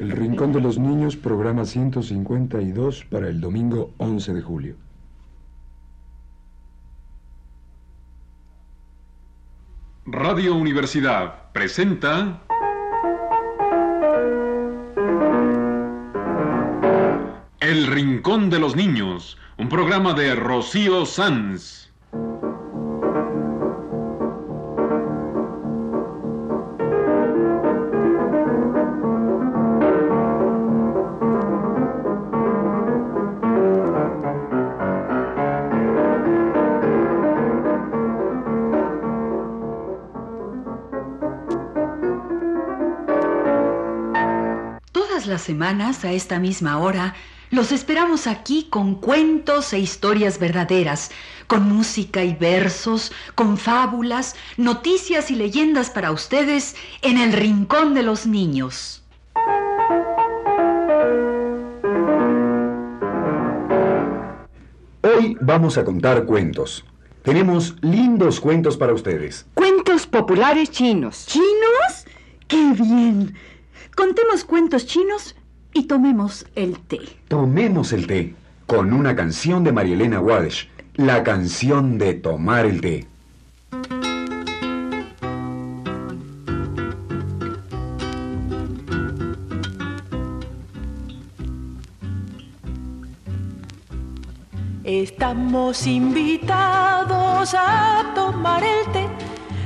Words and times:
El 0.00 0.12
Rincón 0.12 0.50
de 0.50 0.62
los 0.62 0.78
Niños, 0.78 1.14
programa 1.14 1.66
152 1.66 3.04
para 3.04 3.28
el 3.28 3.38
domingo 3.38 3.92
11 3.98 4.32
de 4.32 4.40
julio. 4.40 4.76
Radio 10.06 10.54
Universidad 10.54 11.52
presenta 11.52 12.40
El 17.60 17.86
Rincón 17.86 18.48
de 18.48 18.58
los 18.58 18.74
Niños, 18.76 19.36
un 19.58 19.68
programa 19.68 20.14
de 20.14 20.34
Rocío 20.34 21.04
Sanz. 21.04 21.89
Semanas, 45.40 46.04
a 46.04 46.12
esta 46.12 46.38
misma 46.38 46.78
hora, 46.78 47.14
los 47.50 47.72
esperamos 47.72 48.28
aquí 48.28 48.68
con 48.70 48.94
cuentos 48.94 49.72
e 49.72 49.80
historias 49.80 50.38
verdaderas, 50.38 51.10
con 51.48 51.68
música 51.68 52.22
y 52.22 52.34
versos, 52.34 53.10
con 53.34 53.58
fábulas, 53.58 54.36
noticias 54.56 55.32
y 55.32 55.34
leyendas 55.34 55.90
para 55.90 56.12
ustedes 56.12 56.76
en 57.02 57.18
el 57.18 57.32
Rincón 57.32 57.92
de 57.94 58.04
los 58.04 58.26
Niños. 58.26 59.02
Hoy 65.02 65.36
vamos 65.40 65.76
a 65.76 65.84
contar 65.84 66.24
cuentos. 66.26 66.84
Tenemos 67.22 67.74
lindos 67.82 68.40
cuentos 68.40 68.76
para 68.76 68.94
ustedes. 68.94 69.46
Cuentos 69.54 70.06
populares 70.06 70.70
chinos. 70.70 71.26
¿Chinos? 71.26 72.06
¡Qué 72.46 72.72
bien! 72.74 73.34
Contemos 74.00 74.44
cuentos 74.44 74.86
chinos 74.86 75.36
y 75.74 75.82
tomemos 75.82 76.46
el 76.54 76.78
té. 76.78 77.00
Tomemos 77.28 77.92
el 77.92 78.06
té 78.06 78.34
con 78.66 78.94
una 78.94 79.14
canción 79.14 79.62
de 79.62 79.72
Marielena 79.72 80.20
Wadesh, 80.20 80.70
la 80.94 81.22
canción 81.22 81.98
de 81.98 82.14
tomar 82.14 82.64
el 82.64 82.80
té. 82.80 83.06
Estamos 94.82 95.86
invitados 95.86 97.54
a 97.54 98.12
tomar 98.14 98.62
el 98.64 98.92
té. 98.92 99.29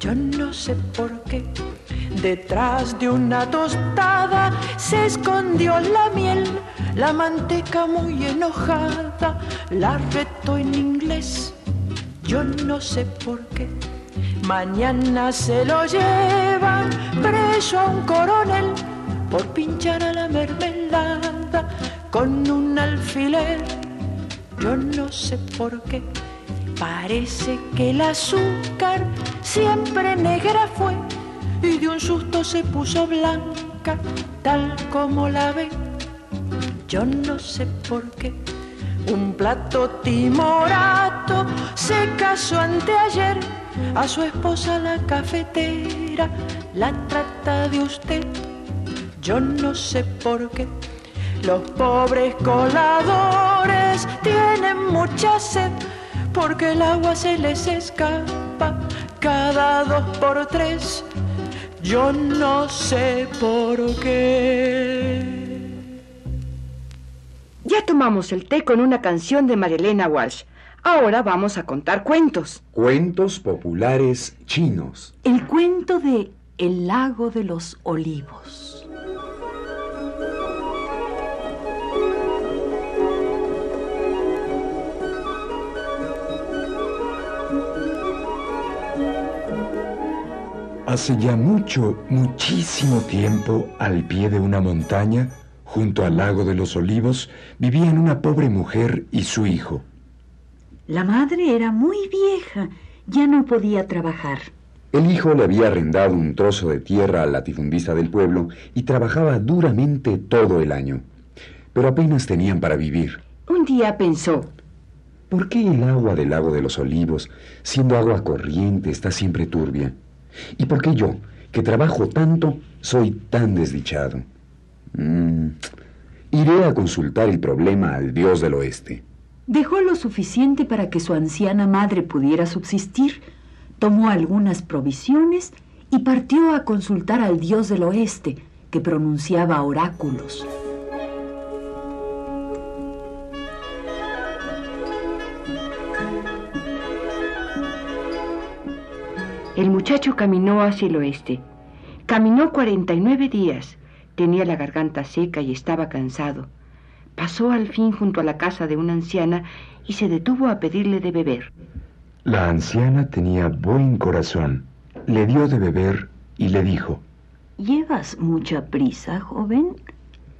Yo 0.00 0.14
no 0.14 0.52
sé 0.52 0.76
por 0.96 1.22
qué. 1.24 1.44
Detrás 2.22 2.98
de 2.98 3.10
una 3.10 3.50
tostada 3.50 4.52
se 4.76 5.06
escondió 5.06 5.78
la 5.80 6.10
miel, 6.10 6.44
la 6.94 7.12
manteca 7.12 7.86
muy 7.86 8.26
enojada 8.26 9.38
la 9.70 9.98
retó 10.12 10.56
en 10.56 10.74
inglés. 10.74 11.52
Yo 12.22 12.44
no 12.44 12.80
sé 12.80 13.04
por 13.24 13.40
qué. 13.48 13.68
Mañana 14.46 15.32
se 15.32 15.64
lo 15.64 15.84
llevan 15.84 16.90
preso 17.22 17.78
a 17.78 17.86
un 17.86 18.02
coronel 18.02 18.72
por 19.30 19.46
pinchar 19.48 20.02
a 20.02 20.12
la 20.12 20.28
mermelada 20.28 21.68
con 22.10 22.50
un 22.50 22.78
alfiler. 22.78 23.62
Yo 24.60 24.76
no 24.76 25.10
sé 25.12 25.38
por 25.56 25.82
qué. 25.82 26.02
Parece 26.78 27.58
que 27.74 27.90
el 27.90 28.00
azúcar 28.00 29.04
siempre 29.42 30.14
negra 30.14 30.68
fue 30.76 30.94
y 31.60 31.78
de 31.78 31.88
un 31.88 31.98
susto 31.98 32.44
se 32.44 32.62
puso 32.62 33.04
blanca, 33.06 33.98
tal 34.42 34.76
como 34.92 35.28
la 35.28 35.50
ve. 35.50 35.68
Yo 36.86 37.04
no 37.04 37.36
sé 37.38 37.66
por 37.88 38.08
qué. 38.12 38.32
Un 39.12 39.32
plato 39.32 39.90
timorato 40.04 41.46
se 41.74 42.08
casó 42.16 42.60
anteayer 42.60 43.38
a 43.96 44.06
su 44.06 44.22
esposa 44.22 44.78
la 44.78 44.98
cafetera, 45.06 46.30
la 46.74 46.92
trata 47.08 47.68
de 47.68 47.80
usted. 47.80 48.24
Yo 49.20 49.40
no 49.40 49.74
sé 49.74 50.04
por 50.04 50.48
qué. 50.50 50.68
Los 51.42 51.62
pobres 51.72 52.36
coladores 52.36 54.06
tienen 54.22 54.92
mucha 54.92 55.40
sed 55.40 55.72
porque 56.38 56.70
el 56.70 56.82
agua 56.82 57.16
se 57.16 57.36
les 57.36 57.66
escapa 57.66 58.78
cada 59.18 59.82
dos 59.82 60.18
por 60.18 60.46
tres. 60.46 61.04
Yo 61.82 62.12
no 62.12 62.68
sé 62.68 63.26
por 63.40 63.78
qué. 63.98 65.20
Ya 67.64 67.84
tomamos 67.84 68.30
el 68.30 68.46
té 68.46 68.62
con 68.64 68.80
una 68.80 69.00
canción 69.00 69.48
de 69.48 69.56
Marilena 69.56 70.06
Walsh. 70.06 70.44
Ahora 70.84 71.22
vamos 71.22 71.58
a 71.58 71.64
contar 71.64 72.04
cuentos. 72.04 72.62
Cuentos 72.70 73.40
populares 73.40 74.36
chinos. 74.46 75.14
El 75.24 75.44
cuento 75.44 75.98
de 75.98 76.30
El 76.56 76.86
lago 76.86 77.30
de 77.30 77.42
los 77.42 77.78
olivos. 77.82 78.77
Hace 90.88 91.18
ya 91.18 91.36
mucho, 91.36 92.02
muchísimo 92.08 93.02
tiempo, 93.02 93.68
al 93.78 94.04
pie 94.04 94.30
de 94.30 94.40
una 94.40 94.58
montaña, 94.62 95.28
junto 95.64 96.02
al 96.02 96.16
lago 96.16 96.46
de 96.46 96.54
los 96.54 96.76
olivos, 96.76 97.28
vivían 97.58 97.98
una 97.98 98.22
pobre 98.22 98.48
mujer 98.48 99.04
y 99.10 99.24
su 99.24 99.46
hijo. 99.46 99.82
La 100.86 101.04
madre 101.04 101.54
era 101.54 101.72
muy 101.72 102.08
vieja, 102.08 102.70
ya 103.06 103.26
no 103.26 103.44
podía 103.44 103.86
trabajar. 103.86 104.38
El 104.92 105.10
hijo 105.10 105.34
le 105.34 105.44
había 105.44 105.66
arrendado 105.66 106.14
un 106.14 106.34
trozo 106.34 106.70
de 106.70 106.80
tierra 106.80 107.22
al 107.22 107.32
latifundista 107.32 107.94
del 107.94 108.08
pueblo 108.08 108.48
y 108.74 108.84
trabajaba 108.84 109.38
duramente 109.40 110.16
todo 110.16 110.62
el 110.62 110.72
año. 110.72 111.02
Pero 111.74 111.88
apenas 111.88 112.26
tenían 112.26 112.60
para 112.60 112.76
vivir. 112.76 113.20
Un 113.46 113.66
día 113.66 113.98
pensó, 113.98 114.40
¿Por 115.28 115.50
qué 115.50 115.68
el 115.68 115.82
agua 115.82 116.14
del 116.14 116.30
lago 116.30 116.50
de 116.50 116.62
los 116.62 116.78
olivos, 116.78 117.28
siendo 117.62 117.98
agua 117.98 118.24
corriente, 118.24 118.88
está 118.88 119.10
siempre 119.10 119.44
turbia? 119.44 119.92
¿Y 120.56 120.66
por 120.66 120.82
qué 120.82 120.94
yo, 120.94 121.16
que 121.52 121.62
trabajo 121.62 122.08
tanto, 122.08 122.58
soy 122.80 123.12
tan 123.30 123.54
desdichado? 123.54 124.22
Mm, 124.96 125.48
iré 126.30 126.64
a 126.64 126.74
consultar 126.74 127.28
el 127.28 127.40
problema 127.40 127.94
al 127.94 128.14
dios 128.14 128.40
del 128.40 128.54
oeste. 128.54 129.02
Dejó 129.46 129.80
lo 129.80 129.94
suficiente 129.94 130.64
para 130.64 130.90
que 130.90 131.00
su 131.00 131.14
anciana 131.14 131.66
madre 131.66 132.02
pudiera 132.02 132.46
subsistir, 132.46 133.22
tomó 133.78 134.10
algunas 134.10 134.62
provisiones 134.62 135.52
y 135.90 136.00
partió 136.00 136.54
a 136.54 136.64
consultar 136.64 137.20
al 137.20 137.40
dios 137.40 137.68
del 137.68 137.82
oeste, 137.84 138.36
que 138.70 138.80
pronunciaba 138.80 139.62
oráculos. 139.62 140.46
El 149.58 149.70
muchacho 149.70 150.14
caminó 150.14 150.62
hacia 150.62 150.86
el 150.86 150.94
oeste. 150.94 151.40
Caminó 152.06 152.52
49 152.52 153.28
días. 153.28 153.76
Tenía 154.14 154.44
la 154.44 154.54
garganta 154.54 155.02
seca 155.02 155.40
y 155.40 155.50
estaba 155.50 155.88
cansado. 155.88 156.46
Pasó 157.16 157.50
al 157.50 157.66
fin 157.66 157.90
junto 157.90 158.20
a 158.20 158.22
la 158.22 158.36
casa 158.36 158.68
de 158.68 158.76
una 158.76 158.92
anciana 158.92 159.42
y 159.84 159.94
se 159.94 160.08
detuvo 160.08 160.46
a 160.46 160.60
pedirle 160.60 161.00
de 161.00 161.10
beber. 161.10 161.52
La 162.22 162.48
anciana 162.48 163.08
tenía 163.08 163.48
buen 163.48 163.96
corazón. 163.98 164.64
Le 165.06 165.26
dio 165.26 165.48
de 165.48 165.58
beber 165.58 166.08
y 166.36 166.50
le 166.50 166.62
dijo, 166.62 167.00
¿Llevas 167.56 168.16
mucha 168.20 168.64
prisa, 168.64 169.18
joven? 169.18 169.74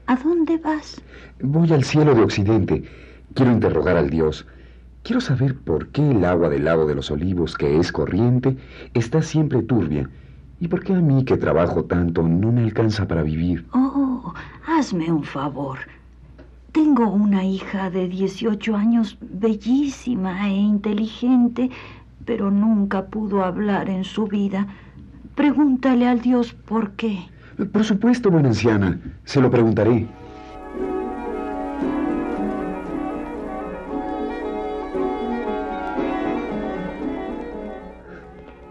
¿A 0.06 0.14
dónde 0.14 0.58
vas? 0.58 1.02
Voy 1.42 1.72
al 1.72 1.82
cielo 1.82 2.14
de 2.14 2.22
Occidente. 2.22 2.84
Quiero 3.34 3.50
interrogar 3.50 3.96
al 3.96 4.10
Dios. 4.10 4.46
Quiero 5.08 5.22
saber 5.22 5.56
por 5.56 5.88
qué 5.88 6.10
el 6.10 6.22
agua 6.22 6.50
del 6.50 6.66
lago 6.66 6.84
de 6.84 6.94
los 6.94 7.10
olivos, 7.10 7.56
que 7.56 7.78
es 7.78 7.92
corriente, 7.92 8.58
está 8.92 9.22
siempre 9.22 9.62
turbia. 9.62 10.10
¿Y 10.60 10.68
por 10.68 10.84
qué 10.84 10.92
a 10.92 11.00
mí, 11.00 11.24
que 11.24 11.38
trabajo 11.38 11.86
tanto, 11.86 12.28
no 12.28 12.52
me 12.52 12.62
alcanza 12.62 13.08
para 13.08 13.22
vivir? 13.22 13.64
Oh, 13.72 14.34
hazme 14.66 15.10
un 15.10 15.24
favor. 15.24 15.78
Tengo 16.72 17.08
una 17.08 17.42
hija 17.42 17.88
de 17.88 18.06
18 18.06 18.76
años, 18.76 19.16
bellísima 19.22 20.46
e 20.46 20.52
inteligente, 20.52 21.70
pero 22.26 22.50
nunca 22.50 23.06
pudo 23.06 23.42
hablar 23.42 23.88
en 23.88 24.04
su 24.04 24.26
vida. 24.26 24.66
Pregúntale 25.34 26.06
al 26.06 26.20
Dios 26.20 26.52
por 26.52 26.90
qué. 26.90 27.18
Por 27.72 27.82
supuesto, 27.82 28.30
buena 28.30 28.48
anciana. 28.48 29.00
Se 29.24 29.40
lo 29.40 29.50
preguntaré. 29.50 30.06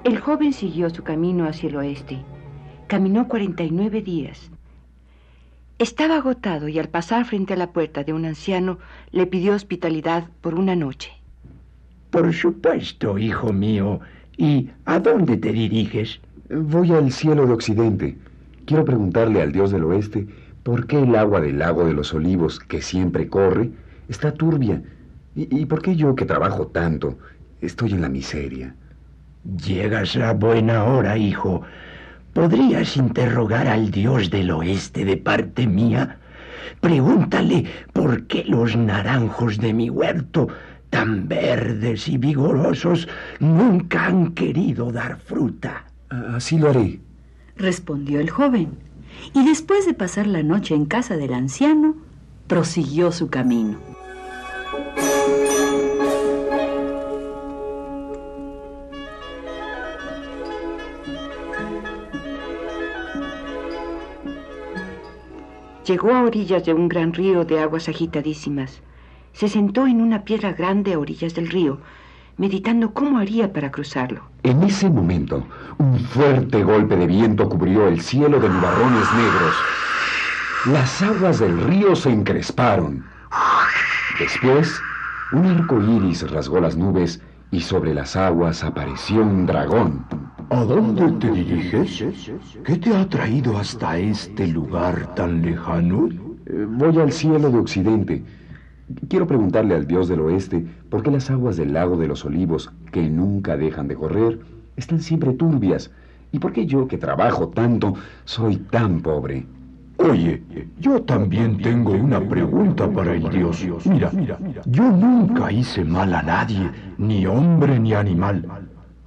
El 0.08 0.22
joven 0.22 0.54
siguió 0.54 0.90
su 0.90 1.04
camino 1.04 1.46
hacia 1.50 1.68
el 1.68 1.76
oeste. 1.76 2.20
Caminó 2.88 3.28
49 3.28 4.02
días. 4.02 4.50
Estaba 5.80 6.16
agotado 6.16 6.70
y 6.70 6.80
al 6.80 6.88
pasar 6.88 7.26
frente 7.26 7.56
a 7.56 7.58
la 7.58 7.74
puerta 7.74 8.06
de 8.06 8.14
un 8.14 8.24
anciano 8.24 8.80
le 9.12 9.28
pidió 9.28 9.54
hospitalidad 9.54 10.30
por 10.40 10.56
una 10.56 10.78
noche. 10.78 11.12
Por 12.10 12.34
supuesto, 12.34 13.18
hijo 13.18 13.52
mío. 13.52 14.00
¿Y 14.38 14.70
a 14.86 15.00
dónde 15.00 15.36
te 15.36 15.52
diriges? 15.52 16.22
Voy 16.50 16.94
al 16.94 17.12
cielo 17.12 17.46
de 17.46 17.52
Occidente. 17.52 18.18
Quiero 18.64 18.86
preguntarle 18.86 19.42
al 19.42 19.52
Dios 19.52 19.72
del 19.72 19.84
Oeste 19.84 20.26
por 20.64 20.88
qué 20.88 21.00
el 21.02 21.18
agua 21.18 21.42
del 21.42 21.60
lago 21.60 21.84
de 21.84 21.94
los 21.94 22.14
olivos, 22.14 22.62
que 22.62 22.82
siempre 22.82 23.28
corre, 23.28 23.72
está 24.08 24.32
turbia. 24.32 24.82
¿Y, 25.36 25.54
y 25.54 25.66
por 25.66 25.82
qué 25.82 25.98
yo, 25.98 26.16
que 26.16 26.24
trabajo 26.24 26.68
tanto, 26.68 27.18
estoy 27.60 27.92
en 27.92 28.00
la 28.00 28.08
miseria? 28.08 28.74
Llegas 29.56 30.18
a 30.18 30.34
buena 30.34 30.84
hora, 30.84 31.18
hijo. 31.18 31.62
¿Podrías 32.34 32.98
interrogar 32.98 33.68
al 33.68 33.92
Dios 33.92 34.30
del 34.30 34.52
Oeste 34.52 35.06
de 35.06 35.16
parte 35.16 35.66
mía? 35.66 36.18
Pregúntale 36.82 37.64
por 37.94 38.28
qué 38.28 38.44
los 38.44 38.76
naranjos 38.76 39.58
de 39.58 39.74
mi 39.74 39.90
huerto, 39.90 40.50
tan 40.90 41.30
verdes 41.30 42.10
y 42.10 42.18
vigorosos, 42.18 43.08
nunca 43.40 44.08
han 44.08 44.34
querido 44.34 44.92
dar 44.92 45.18
fruta. 45.18 45.86
Así 46.10 46.58
lo 46.58 46.70
haré, 46.70 47.00
respondió 47.56 48.20
el 48.20 48.30
joven, 48.30 48.78
y 49.34 49.46
después 49.46 49.86
de 49.86 49.94
pasar 49.94 50.28
la 50.28 50.44
noche 50.44 50.76
en 50.76 50.86
casa 50.86 51.16
del 51.16 51.34
anciano, 51.34 51.96
prosiguió 52.48 53.14
su 53.14 53.30
camino. 53.30 53.87
Llegó 65.88 66.14
a 66.14 66.24
orillas 66.24 66.66
de 66.66 66.74
un 66.74 66.90
gran 66.90 67.14
río 67.14 67.46
de 67.46 67.62
aguas 67.62 67.88
agitadísimas. 67.88 68.82
Se 69.32 69.48
sentó 69.48 69.88
en 69.88 70.02
una 70.02 70.26
piedra 70.26 70.52
grande 70.52 70.94
a 70.94 71.00
orillas 71.00 71.34
del 71.34 71.48
río, 71.48 71.80
meditando 72.36 72.94
cómo 72.94 73.20
haría 73.20 73.54
para 73.54 73.72
cruzarlo. 73.72 74.24
En 74.44 74.64
ese 74.64 74.90
momento, 74.90 75.48
un 75.78 75.98
fuerte 75.98 76.62
golpe 76.62 76.98
de 76.98 77.08
viento 77.08 77.48
cubrió 77.48 77.88
el 77.88 78.02
cielo 78.02 78.38
de 78.38 78.50
nubarrones 78.50 79.14
negros. 79.14 79.56
Las 80.66 81.02
aguas 81.02 81.40
del 81.40 81.58
río 81.62 81.96
se 81.96 82.12
encresparon. 82.12 83.06
Después, 84.20 84.82
un 85.32 85.46
arco 85.46 85.82
iris 85.82 86.30
rasgó 86.30 86.60
las 86.60 86.76
nubes 86.76 87.22
y 87.50 87.62
sobre 87.62 87.94
las 87.94 88.18
aguas 88.18 88.62
apareció 88.62 89.22
un 89.22 89.46
dragón. 89.46 90.06
¿A 90.50 90.64
dónde 90.64 91.12
te 91.20 91.30
diriges? 91.30 92.06
¿Qué 92.64 92.78
te 92.78 92.96
ha 92.96 93.08
traído 93.10 93.58
hasta 93.58 93.98
este 93.98 94.48
lugar 94.48 95.14
tan 95.14 95.42
lejano? 95.42 96.08
Eh, 96.46 96.66
voy 96.70 96.98
al 97.00 97.12
cielo 97.12 97.52
de 97.52 97.58
Occidente. 97.58 98.24
Quiero 99.10 99.28
preguntarle 99.28 99.76
al 99.76 99.86
Dios 99.86 100.08
del 100.08 100.22
Oeste 100.22 100.66
por 100.90 101.04
qué 101.04 101.12
las 101.12 101.30
aguas 101.30 101.58
del 101.58 101.74
lago 101.74 101.98
de 101.98 102.08
los 102.08 102.24
olivos, 102.24 102.72
que 102.94 103.10
nunca 103.10 103.58
dejan 103.58 103.90
de 103.90 103.96
correr, 103.96 104.40
están 104.78 105.02
siempre 105.02 105.34
turbias. 105.34 105.92
¿Y 106.32 106.40
por 106.40 106.54
qué 106.54 106.66
yo, 106.66 106.88
que 106.88 106.98
trabajo 106.98 107.50
tanto, 107.50 107.96
soy 108.24 108.56
tan 108.56 109.02
pobre? 109.02 109.46
Oye, 109.98 110.44
yo 110.80 111.02
también 111.02 111.58
tengo 111.58 111.92
una 111.92 112.22
pregunta 112.22 112.90
para 112.90 113.14
el 113.16 113.30
Dios. 113.30 113.68
Mira, 113.86 114.12
yo 114.66 114.92
nunca 114.92 115.52
hice 115.52 115.84
mal 115.84 116.14
a 116.14 116.24
nadie, 116.24 116.72
ni 116.98 117.26
hombre 117.26 117.78
ni 117.80 117.94
animal. 117.94 118.46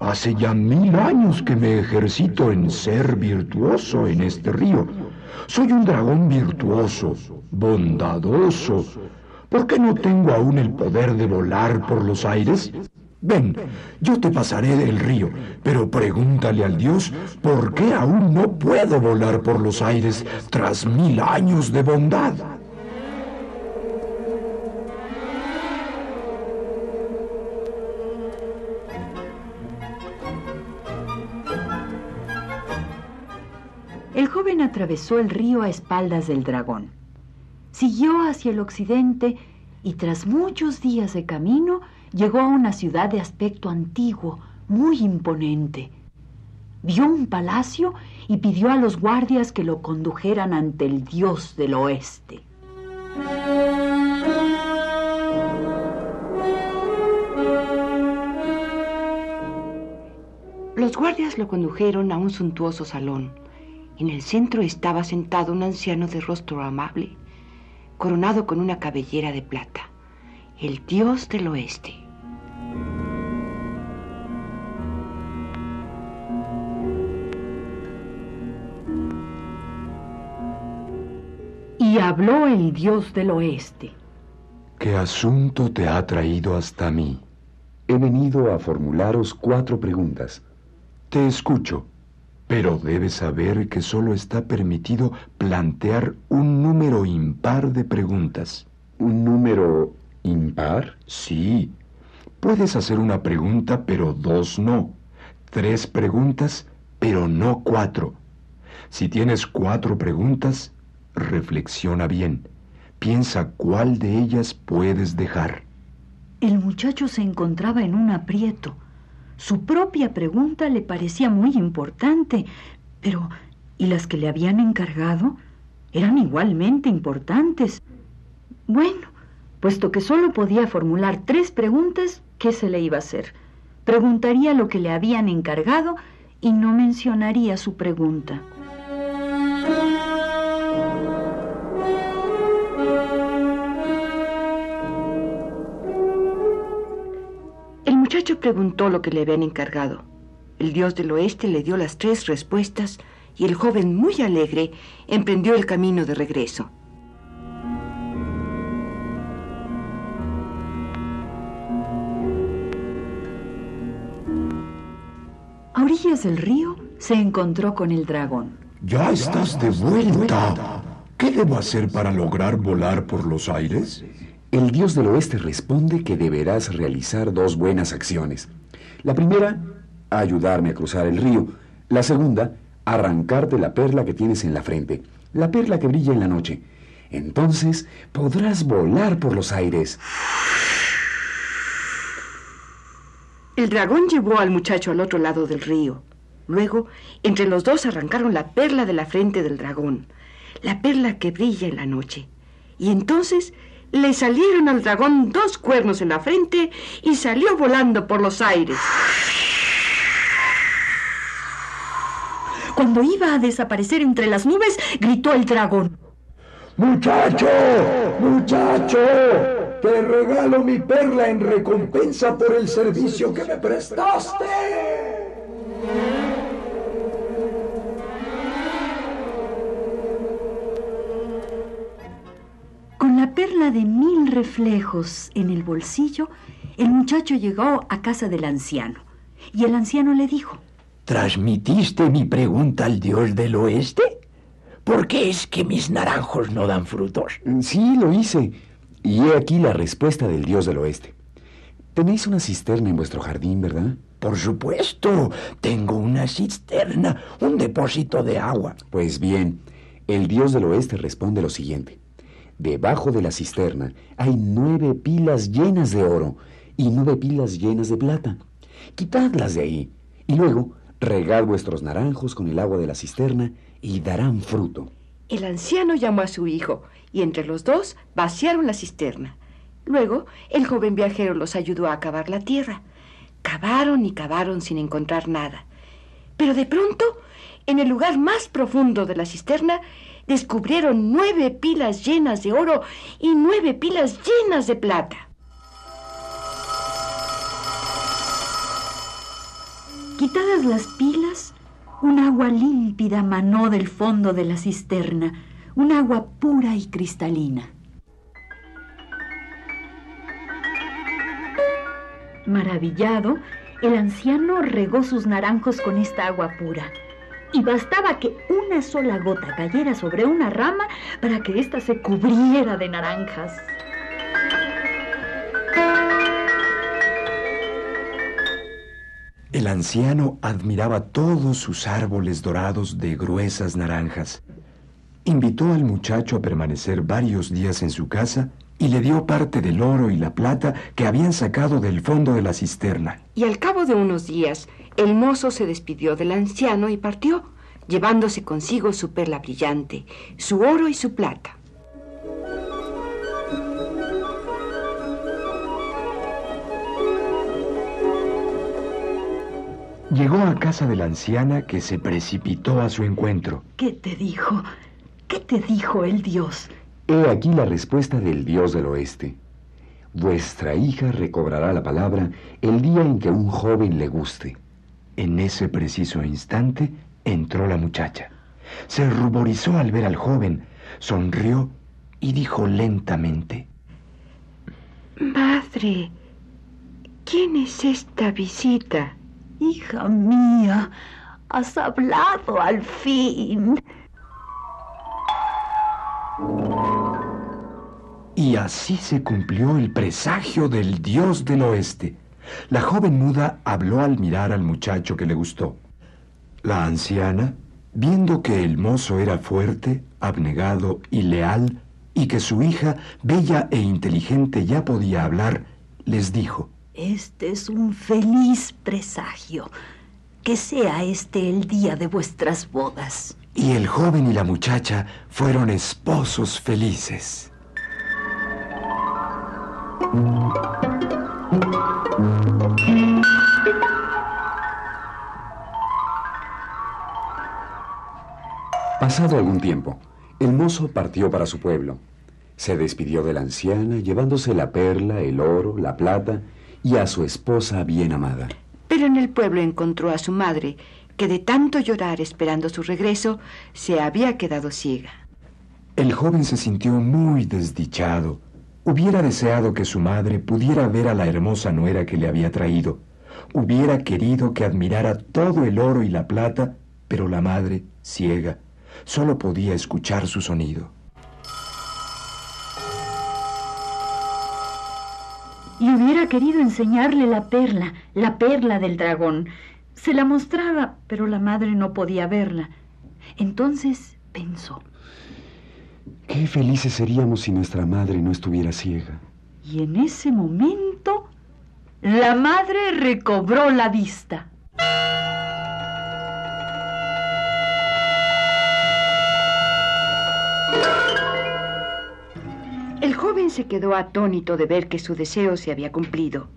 Hace 0.00 0.34
ya 0.34 0.54
mil 0.54 0.96
años 0.96 1.42
que 1.42 1.54
me 1.54 1.80
ejercito 1.80 2.50
en 2.50 2.70
ser 2.70 3.16
virtuoso 3.16 4.06
en 4.06 4.22
este 4.22 4.50
río. 4.50 4.86
Soy 5.46 5.70
un 5.72 5.84
dragón 5.84 6.26
virtuoso, 6.26 7.14
bondadoso. 7.50 8.82
¿Por 9.50 9.66
qué 9.66 9.78
no 9.78 9.94
tengo 9.94 10.32
aún 10.32 10.56
el 10.56 10.70
poder 10.70 11.14
de 11.16 11.26
volar 11.26 11.86
por 11.86 12.02
los 12.02 12.24
aires? 12.24 12.72
Ven, 13.20 13.54
yo 14.00 14.18
te 14.18 14.30
pasaré 14.30 14.74
del 14.74 14.98
río, 14.98 15.28
pero 15.62 15.90
pregúntale 15.90 16.64
al 16.64 16.78
Dios 16.78 17.12
por 17.42 17.74
qué 17.74 17.92
aún 17.92 18.32
no 18.32 18.52
puedo 18.52 18.98
volar 19.02 19.42
por 19.42 19.60
los 19.60 19.82
aires 19.82 20.24
tras 20.48 20.86
mil 20.86 21.20
años 21.20 21.70
de 21.72 21.82
bondad. 21.82 22.32
El 34.90 35.30
río 35.30 35.62
a 35.62 35.68
espaldas 35.68 36.26
del 36.26 36.42
dragón. 36.42 36.90
Siguió 37.70 38.22
hacia 38.22 38.50
el 38.50 38.58
occidente 38.58 39.36
y 39.84 39.94
tras 39.94 40.26
muchos 40.26 40.80
días 40.80 41.12
de 41.14 41.26
camino 41.26 41.80
llegó 42.12 42.40
a 42.40 42.48
una 42.48 42.72
ciudad 42.72 43.08
de 43.08 43.20
aspecto 43.20 43.70
antiguo, 43.70 44.40
muy 44.66 44.98
imponente. 44.98 45.90
Vio 46.82 47.06
un 47.06 47.26
palacio 47.26 47.94
y 48.26 48.38
pidió 48.38 48.68
a 48.68 48.76
los 48.76 48.98
guardias 48.98 49.52
que 49.52 49.62
lo 49.62 49.80
condujeran 49.80 50.52
ante 50.52 50.86
el 50.86 51.04
dios 51.04 51.54
del 51.56 51.74
oeste. 51.74 52.40
Los 60.74 60.96
guardias 60.96 61.38
lo 61.38 61.46
condujeron 61.46 62.10
a 62.10 62.16
un 62.16 62.30
suntuoso 62.30 62.84
salón. 62.84 63.39
En 64.00 64.08
el 64.08 64.22
centro 64.22 64.62
estaba 64.62 65.04
sentado 65.04 65.52
un 65.52 65.62
anciano 65.62 66.06
de 66.06 66.22
rostro 66.22 66.62
amable, 66.62 67.10
coronado 67.98 68.46
con 68.46 68.58
una 68.58 68.78
cabellera 68.78 69.30
de 69.30 69.42
plata, 69.42 69.90
el 70.58 70.80
dios 70.86 71.28
del 71.28 71.48
oeste. 71.48 71.92
Y 81.78 81.98
habló 81.98 82.46
el 82.46 82.72
dios 82.72 83.12
del 83.12 83.30
oeste. 83.30 83.92
¿Qué 84.78 84.96
asunto 84.96 85.70
te 85.70 85.86
ha 85.86 86.06
traído 86.06 86.56
hasta 86.56 86.90
mí? 86.90 87.20
He 87.86 87.98
venido 87.98 88.50
a 88.54 88.58
formularos 88.58 89.34
cuatro 89.34 89.78
preguntas. 89.78 90.42
Te 91.10 91.26
escucho. 91.26 91.84
Pero 92.50 92.78
debes 92.78 93.14
saber 93.14 93.68
que 93.68 93.80
solo 93.80 94.12
está 94.12 94.46
permitido 94.46 95.12
plantear 95.38 96.16
un 96.28 96.64
número 96.64 97.06
impar 97.06 97.72
de 97.72 97.84
preguntas. 97.84 98.66
¿Un 98.98 99.22
número 99.22 99.94
impar? 100.24 100.96
Sí. 101.06 101.70
Puedes 102.40 102.74
hacer 102.74 102.98
una 102.98 103.22
pregunta, 103.22 103.86
pero 103.86 104.14
dos 104.14 104.58
no. 104.58 104.90
Tres 105.50 105.86
preguntas, 105.86 106.66
pero 106.98 107.28
no 107.28 107.60
cuatro. 107.60 108.14
Si 108.88 109.08
tienes 109.08 109.46
cuatro 109.46 109.96
preguntas, 109.96 110.72
reflexiona 111.14 112.08
bien. 112.08 112.48
Piensa 112.98 113.52
cuál 113.58 114.00
de 114.00 114.18
ellas 114.18 114.54
puedes 114.54 115.16
dejar. 115.16 115.62
El 116.40 116.58
muchacho 116.58 117.06
se 117.06 117.22
encontraba 117.22 117.84
en 117.84 117.94
un 117.94 118.10
aprieto. 118.10 118.74
Su 119.40 119.64
propia 119.64 120.12
pregunta 120.12 120.68
le 120.68 120.82
parecía 120.82 121.30
muy 121.30 121.52
importante, 121.52 122.44
pero 123.00 123.30
¿y 123.78 123.86
las 123.86 124.06
que 124.06 124.18
le 124.18 124.28
habían 124.28 124.60
encargado? 124.60 125.38
Eran 125.94 126.18
igualmente 126.18 126.90
importantes. 126.90 127.80
Bueno, 128.66 129.08
puesto 129.60 129.90
que 129.92 130.02
solo 130.02 130.34
podía 130.34 130.66
formular 130.66 131.22
tres 131.24 131.50
preguntas, 131.52 132.22
¿qué 132.36 132.52
se 132.52 132.68
le 132.68 132.80
iba 132.80 132.96
a 132.96 132.98
hacer? 132.98 133.32
Preguntaría 133.86 134.52
lo 134.52 134.68
que 134.68 134.78
le 134.78 134.90
habían 134.90 135.26
encargado 135.30 135.96
y 136.42 136.52
no 136.52 136.72
mencionaría 136.74 137.56
su 137.56 137.76
pregunta. 137.76 138.42
Preguntó 148.38 148.88
lo 148.88 149.02
que 149.02 149.10
le 149.10 149.22
habían 149.22 149.42
encargado. 149.42 150.04
El 150.58 150.72
dios 150.72 150.94
del 150.94 151.10
oeste 151.12 151.48
le 151.48 151.62
dio 151.62 151.76
las 151.76 151.96
tres 151.98 152.26
respuestas 152.26 152.98
y 153.36 153.46
el 153.46 153.54
joven, 153.54 153.96
muy 153.96 154.20
alegre, 154.20 154.72
emprendió 155.08 155.54
el 155.54 155.64
camino 155.64 156.04
de 156.04 156.14
regreso. 156.14 156.70
A 165.72 165.84
orillas 165.84 166.24
del 166.24 166.36
río 166.36 166.76
se 166.98 167.14
encontró 167.14 167.74
con 167.74 167.90
el 167.90 168.04
dragón. 168.04 168.58
Ya 168.82 169.10
estás 169.10 169.58
de 169.58 169.70
vuelta. 169.70 170.82
¿Qué 171.16 171.30
debo 171.30 171.56
hacer 171.56 171.90
para 171.90 172.10
lograr 172.10 172.56
volar 172.56 173.06
por 173.06 173.26
los 173.26 173.48
aires? 173.48 174.04
El 174.52 174.72
dios 174.72 174.96
del 174.96 175.06
oeste 175.06 175.38
responde 175.38 176.02
que 176.02 176.16
deberás 176.16 176.74
realizar 176.74 177.32
dos 177.32 177.56
buenas 177.56 177.92
acciones. 177.92 178.48
La 179.04 179.14
primera, 179.14 179.60
ayudarme 180.10 180.70
a 180.70 180.74
cruzar 180.74 181.06
el 181.06 181.18
río. 181.18 181.46
La 181.88 182.02
segunda, 182.02 182.56
arrancarte 182.84 183.60
la 183.60 183.74
perla 183.74 184.04
que 184.04 184.12
tienes 184.12 184.44
en 184.44 184.52
la 184.52 184.64
frente, 184.64 185.02
la 185.34 185.52
perla 185.52 185.78
que 185.78 185.86
brilla 185.86 186.12
en 186.12 186.18
la 186.18 186.26
noche. 186.26 186.62
Entonces 187.12 187.86
podrás 188.10 188.64
volar 188.64 189.20
por 189.20 189.36
los 189.36 189.52
aires. 189.52 190.00
El 193.54 193.68
dragón 193.68 194.08
llevó 194.08 194.40
al 194.40 194.50
muchacho 194.50 194.90
al 194.90 195.00
otro 195.00 195.20
lado 195.20 195.46
del 195.46 195.60
río. 195.60 196.02
Luego, 196.48 196.88
entre 197.22 197.46
los 197.46 197.62
dos 197.62 197.86
arrancaron 197.86 198.34
la 198.34 198.48
perla 198.48 198.84
de 198.84 198.94
la 198.94 199.06
frente 199.06 199.44
del 199.44 199.58
dragón, 199.58 200.06
la 200.62 200.82
perla 200.82 201.18
que 201.18 201.30
brilla 201.30 201.68
en 201.68 201.76
la 201.76 201.86
noche. 201.86 202.26
Y 202.78 202.90
entonces 202.90 203.52
le 203.92 204.14
salieron 204.14 204.68
al 204.68 204.82
dragón 204.82 205.30
dos 205.30 205.58
cuernos 205.58 206.00
en 206.00 206.10
la 206.10 206.20
frente 206.20 206.70
y 207.02 207.16
salió 207.16 207.56
volando 207.56 208.06
por 208.06 208.20
los 208.20 208.40
aires. 208.40 208.78
Cuando 212.74 213.02
iba 213.02 213.34
a 213.34 213.38
desaparecer 213.38 214.00
entre 214.00 214.26
las 214.26 214.46
nubes, 214.46 214.78
gritó 214.98 215.32
el 215.32 215.44
dragón. 215.44 215.98
Muchacho, 216.76 217.46
muchacho, 218.20 218.98
te 219.82 220.00
regalo 220.00 220.60
mi 220.64 220.78
perla 220.78 221.28
en 221.28 221.40
recompensa 221.40 222.38
por 222.38 222.54
el 222.54 222.66
servicio 222.68 223.34
que 223.34 223.44
me 223.44 223.58
prestaste. 223.58 224.89
Perla 233.40 233.70
de 233.70 233.86
mil 233.86 234.30
reflejos 234.30 235.30
en 235.34 235.48
el 235.48 235.62
bolsillo, 235.62 236.28
el 236.76 236.90
muchacho 236.90 237.34
llegó 237.36 237.86
a 237.88 238.02
casa 238.02 238.28
del 238.28 238.44
anciano. 238.44 239.00
Y 239.54 239.64
el 239.64 239.74
anciano 239.74 240.12
le 240.12 240.26
dijo, 240.26 240.58
¿Transmitiste 241.06 242.10
mi 242.10 242.26
pregunta 242.26 242.84
al 242.84 243.00
dios 243.00 243.34
del 243.34 243.56
oeste? 243.56 244.02
¿Por 244.84 245.06
qué 245.06 245.30
es 245.30 245.46
que 245.46 245.64
mis 245.64 245.88
naranjos 245.88 246.50
no 246.50 246.66
dan 246.66 246.84
frutos? 246.84 247.40
Sí, 247.62 247.96
lo 247.98 248.12
hice. 248.12 248.52
Y 249.02 249.20
he 249.20 249.34
aquí 249.34 249.58
la 249.58 249.72
respuesta 249.72 250.28
del 250.28 250.44
dios 250.44 250.66
del 250.66 250.76
oeste. 250.76 251.14
Tenéis 251.94 252.26
una 252.26 252.40
cisterna 252.40 252.90
en 252.90 252.96
vuestro 252.96 253.22
jardín, 253.22 253.62
¿verdad? 253.62 253.96
Por 254.18 254.36
supuesto, 254.36 255.30
tengo 255.62 255.96
una 255.96 256.28
cisterna, 256.28 257.22
un 257.40 257.56
depósito 257.56 258.22
de 258.22 258.38
agua. 258.38 258.76
Pues 258.90 259.18
bien, 259.18 259.60
el 260.08 260.26
dios 260.28 260.52
del 260.52 260.64
oeste 260.64 260.98
responde 260.98 261.40
lo 261.40 261.48
siguiente. 261.48 262.00
Debajo 262.60 263.10
de 263.10 263.22
la 263.22 263.30
cisterna 263.30 263.94
hay 264.18 264.36
nueve 264.36 264.94
pilas 264.94 265.50
llenas 265.50 265.92
de 265.92 266.04
oro 266.04 266.36
y 266.76 266.90
nueve 266.90 267.16
pilas 267.16 267.58
llenas 267.58 267.88
de 267.88 267.96
plata. 267.96 268.36
Quitadlas 268.96 269.54
de 269.54 269.62
ahí 269.62 269.90
y 270.26 270.34
luego 270.34 270.72
regad 271.00 271.46
vuestros 271.46 271.82
naranjos 271.82 272.34
con 272.34 272.50
el 272.50 272.58
agua 272.58 272.76
de 272.76 272.86
la 272.86 272.94
cisterna 272.94 273.50
y 273.80 274.00
darán 274.00 274.42
fruto. 274.42 274.92
El 275.30 275.44
anciano 275.44 275.94
llamó 275.94 276.20
a 276.20 276.26
su 276.26 276.46
hijo 276.46 276.82
y 277.12 277.22
entre 277.22 277.46
los 277.46 277.64
dos 277.64 277.96
vaciaron 278.14 278.66
la 278.66 278.74
cisterna. 278.74 279.38
Luego 279.86 280.26
el 280.50 280.66
joven 280.66 280.94
viajero 280.94 281.32
los 281.32 281.56
ayudó 281.56 281.88
a 281.88 281.98
cavar 281.98 282.28
la 282.28 282.40
tierra. 282.40 282.82
Cavaron 283.40 284.04
y 284.04 284.12
cavaron 284.12 284.60
sin 284.60 284.76
encontrar 284.76 285.28
nada. 285.28 285.64
Pero 286.36 286.52
de 286.52 286.66
pronto, 286.66 287.06
en 287.64 287.78
el 287.78 287.88
lugar 287.88 288.18
más 288.18 288.48
profundo 288.48 289.06
de 289.06 289.16
la 289.16 289.24
cisterna, 289.24 289.80
descubrieron 290.30 291.12
nueve 291.12 291.50
pilas 291.50 292.06
llenas 292.06 292.44
de 292.44 292.52
oro 292.52 292.82
y 293.18 293.34
nueve 293.34 293.74
pilas 293.74 294.20
llenas 294.22 294.68
de 294.68 294.76
plata. 294.76 295.16
Quitadas 300.20 300.64
las 300.64 300.86
pilas, 300.98 301.52
un 302.00 302.20
agua 302.20 302.46
límpida 302.46 303.24
manó 303.24 303.70
del 303.70 303.88
fondo 303.88 304.32
de 304.32 304.44
la 304.44 304.56
cisterna, 304.56 305.32
un 305.74 305.90
agua 305.90 306.26
pura 306.38 306.76
y 306.76 306.86
cristalina. 306.86 307.68
Maravillado, 312.46 313.36
el 313.82 313.96
anciano 313.96 314.62
regó 314.62 315.02
sus 315.02 315.26
naranjos 315.26 315.80
con 315.80 315.96
esta 315.96 316.28
agua 316.28 316.52
pura. 316.56 316.84
Y 317.52 317.62
bastaba 317.62 318.18
que 318.18 318.36
una 318.48 318.80
sola 318.80 319.18
gota 319.18 319.54
cayera 319.56 319.94
sobre 319.94 320.24
una 320.24 320.50
rama 320.50 320.86
para 321.20 321.40
que 321.40 321.58
ésta 321.58 321.80
se 321.80 322.00
cubriera 322.00 322.76
de 322.76 322.88
naranjas. 322.88 323.52
El 329.52 329.66
anciano 329.66 330.38
admiraba 330.42 331.06
todos 331.06 331.58
sus 331.58 331.88
árboles 331.88 332.40
dorados 332.40 332.98
de 332.98 333.16
gruesas 333.16 333.76
naranjas. 333.76 334.44
Invitó 335.24 335.72
al 335.72 335.84
muchacho 335.84 336.36
a 336.36 336.40
permanecer 336.40 337.02
varios 337.02 337.52
días 337.52 337.82
en 337.82 337.90
su 337.90 338.08
casa 338.08 338.48
y 338.78 338.88
le 338.88 339.00
dio 339.00 339.26
parte 339.26 339.60
del 339.60 339.82
oro 339.82 340.10
y 340.10 340.16
la 340.16 340.34
plata 340.34 340.74
que 340.94 341.06
habían 341.06 341.32
sacado 341.32 341.80
del 341.80 342.00
fondo 342.00 342.32
de 342.32 342.42
la 342.42 342.54
cisterna. 342.54 343.20
Y 343.34 343.44
al 343.44 343.58
cabo 343.58 343.84
de 343.84 343.94
unos 343.94 344.26
días, 344.26 344.68
el 345.00 345.14
mozo 345.14 345.50
se 345.50 345.64
despidió 345.64 346.14
del 346.14 346.30
anciano 346.30 346.90
y 346.90 346.98
partió, 346.98 347.42
llevándose 347.88 348.44
consigo 348.44 348.92
su 348.92 349.12
perla 349.12 349.38
brillante, 349.38 350.04
su 350.36 350.60
oro 350.60 350.88
y 350.88 350.94
su 350.94 351.14
plata. 351.14 351.56
Llegó 360.12 360.36
a 360.38 360.54
casa 360.56 360.86
de 360.86 360.96
la 360.96 361.04
anciana 361.04 361.62
que 361.62 361.80
se 361.80 361.98
precipitó 361.98 362.80
a 362.82 362.90
su 362.90 363.04
encuentro. 363.04 363.62
¿Qué 363.76 363.92
te 363.92 364.16
dijo? 364.16 364.62
¿Qué 365.28 365.38
te 365.40 365.60
dijo 365.60 366.04
el 366.04 366.20
dios? 366.20 366.68
He 367.06 367.30
aquí 367.30 367.48
la 367.50 367.64
respuesta 367.64 368.20
del 368.20 368.44
dios 368.44 368.72
del 368.72 368.84
oeste. 368.84 369.36
Vuestra 370.12 370.74
hija 370.74 371.10
recobrará 371.10 371.72
la 371.72 371.82
palabra 371.82 372.30
el 372.60 372.82
día 372.82 373.00
en 373.00 373.18
que 373.18 373.30
un 373.30 373.48
joven 373.48 373.96
le 373.96 374.08
guste. 374.08 374.56
En 375.20 375.38
ese 375.38 375.68
preciso 375.68 376.24
instante 376.24 376.90
entró 377.26 377.66
la 377.66 377.76
muchacha. 377.76 378.30
Se 378.86 379.06
ruborizó 379.10 379.76
al 379.76 379.92
ver 379.92 380.06
al 380.06 380.16
joven, 380.16 380.64
sonrió 380.98 381.68
y 382.20 382.32
dijo 382.32 382.66
lentamente, 382.66 383.68
Madre, 385.20 386.10
¿quién 387.26 387.54
es 387.56 387.84
esta 387.84 388.30
visita? 388.30 389.14
Hija 389.58 390.08
mía, 390.08 390.90
has 391.50 391.76
hablado 391.76 392.58
al 392.58 392.80
fin. 392.80 393.78
Y 398.36 398.56
así 398.56 398.96
se 398.96 399.22
cumplió 399.22 399.76
el 399.76 399.92
presagio 399.92 400.70
del 400.70 401.02
dios 401.02 401.44
del 401.44 401.60
oeste. 401.60 402.16
La 402.68 402.80
joven 402.80 403.18
muda 403.18 403.58
habló 403.64 404.00
al 404.00 404.18
mirar 404.18 404.52
al 404.52 404.62
muchacho 404.62 405.16
que 405.16 405.26
le 405.26 405.34
gustó. 405.34 405.76
La 406.62 406.84
anciana, 406.84 407.54
viendo 407.94 408.42
que 408.42 408.64
el 408.64 408.76
mozo 408.78 409.18
era 409.18 409.38
fuerte, 409.38 410.04
abnegado 410.20 411.00
y 411.10 411.22
leal, 411.22 411.80
y 412.14 412.26
que 412.26 412.40
su 412.40 412.62
hija, 412.62 412.96
bella 413.22 413.68
e 413.70 413.78
inteligente, 413.78 414.66
ya 414.66 414.84
podía 414.84 415.24
hablar, 415.24 415.64
les 416.04 416.32
dijo, 416.32 416.68
Este 416.94 417.50
es 417.50 417.68
un 417.68 417.92
feliz 417.94 418.72
presagio. 418.82 419.70
Que 420.42 420.56
sea 420.56 421.02
este 421.04 421.48
el 421.48 421.66
día 421.66 421.96
de 421.96 422.06
vuestras 422.06 422.70
bodas. 422.70 423.36
y 423.54 423.72
el 423.72 423.86
joven 423.86 424.30
y 424.30 424.32
la 424.32 424.44
muchacha 424.44 425.06
fueron 425.28 425.70
esposos 425.70 426.60
felices. 426.60 427.50
Pasado 439.00 439.38
algún 439.38 439.60
tiempo, 439.60 439.98
el 440.40 440.52
mozo 440.52 440.88
partió 440.88 441.30
para 441.30 441.46
su 441.46 441.58
pueblo. 441.58 441.96
Se 442.56 442.76
despidió 442.76 443.22
de 443.22 443.32
la 443.32 443.40
anciana, 443.40 443.96
llevándose 443.96 444.52
la 444.54 444.72
perla, 444.72 445.22
el 445.22 445.40
oro, 445.40 445.78
la 445.78 445.96
plata 445.96 446.42
y 446.82 446.96
a 446.96 447.06
su 447.06 447.24
esposa 447.24 447.82
bien 447.82 448.12
amada. 448.12 448.48
Pero 448.88 449.06
en 449.06 449.16
el 449.16 449.30
pueblo 449.30 449.62
encontró 449.62 450.10
a 450.10 450.18
su 450.18 450.32
madre, 450.32 450.76
que 451.16 451.28
de 451.28 451.38
tanto 451.38 451.80
llorar 451.80 452.20
esperando 452.20 452.68
su 452.68 452.82
regreso, 452.82 453.38
se 453.72 454.02
había 454.02 454.36
quedado 454.36 454.70
ciega. 454.70 455.12
El 455.96 456.12
joven 456.12 456.44
se 456.44 456.58
sintió 456.58 456.92
muy 456.92 457.46
desdichado. 457.46 458.38
Hubiera 458.84 459.22
deseado 459.22 459.72
que 459.72 459.86
su 459.86 459.98
madre 459.98 460.40
pudiera 460.40 460.88
ver 460.88 461.08
a 461.08 461.14
la 461.14 461.26
hermosa 461.26 461.72
nuera 461.72 462.04
que 462.04 462.18
le 462.18 462.28
había 462.28 462.50
traído. 462.50 462.98
Hubiera 463.54 464.04
querido 464.04 464.52
que 464.52 464.66
admirara 464.66 465.16
todo 465.16 465.64
el 465.64 465.78
oro 465.78 466.02
y 466.02 466.10
la 466.10 466.28
plata, 466.28 466.76
pero 467.08 467.28
la 467.28 467.40
madre, 467.40 467.84
ciega, 468.02 468.58
solo 469.04 469.38
podía 469.38 469.74
escuchar 469.74 470.26
su 470.26 470.40
sonido. 470.40 470.90
Y 475.78 475.88
hubiera 475.90 476.28
querido 476.28 476.60
enseñarle 476.60 477.26
la 477.26 477.48
perla, 477.48 477.94
la 478.14 478.36
perla 478.38 478.78
del 478.78 478.98
dragón. 478.98 479.48
Se 479.94 480.12
la 480.12 480.26
mostraba, 480.26 480.96
pero 481.06 481.26
la 481.26 481.38
madre 481.38 481.72
no 481.72 481.94
podía 481.94 482.26
verla. 482.26 482.68
Entonces 483.38 484.18
pensó. 484.32 484.82
Qué 486.26 486.46
felices 486.46 486.92
seríamos 486.92 487.40
si 487.40 487.52
nuestra 487.52 487.86
madre 487.86 488.18
no 488.18 488.30
estuviera 488.30 488.72
ciega. 488.72 489.18
Y 489.64 489.82
en 489.82 489.96
ese 489.96 490.30
momento, 490.30 491.28
la 492.02 492.34
madre 492.34 492.92
recobró 492.92 493.70
la 493.70 493.88
vista. 493.88 494.48
El 503.00 503.14
joven 503.14 503.50
se 503.50 503.66
quedó 503.66 503.94
atónito 503.94 504.56
de 504.56 504.66
ver 504.66 504.88
que 504.88 504.98
su 504.98 505.14
deseo 505.14 505.56
se 505.56 505.72
había 505.72 505.90
cumplido. 505.90 506.48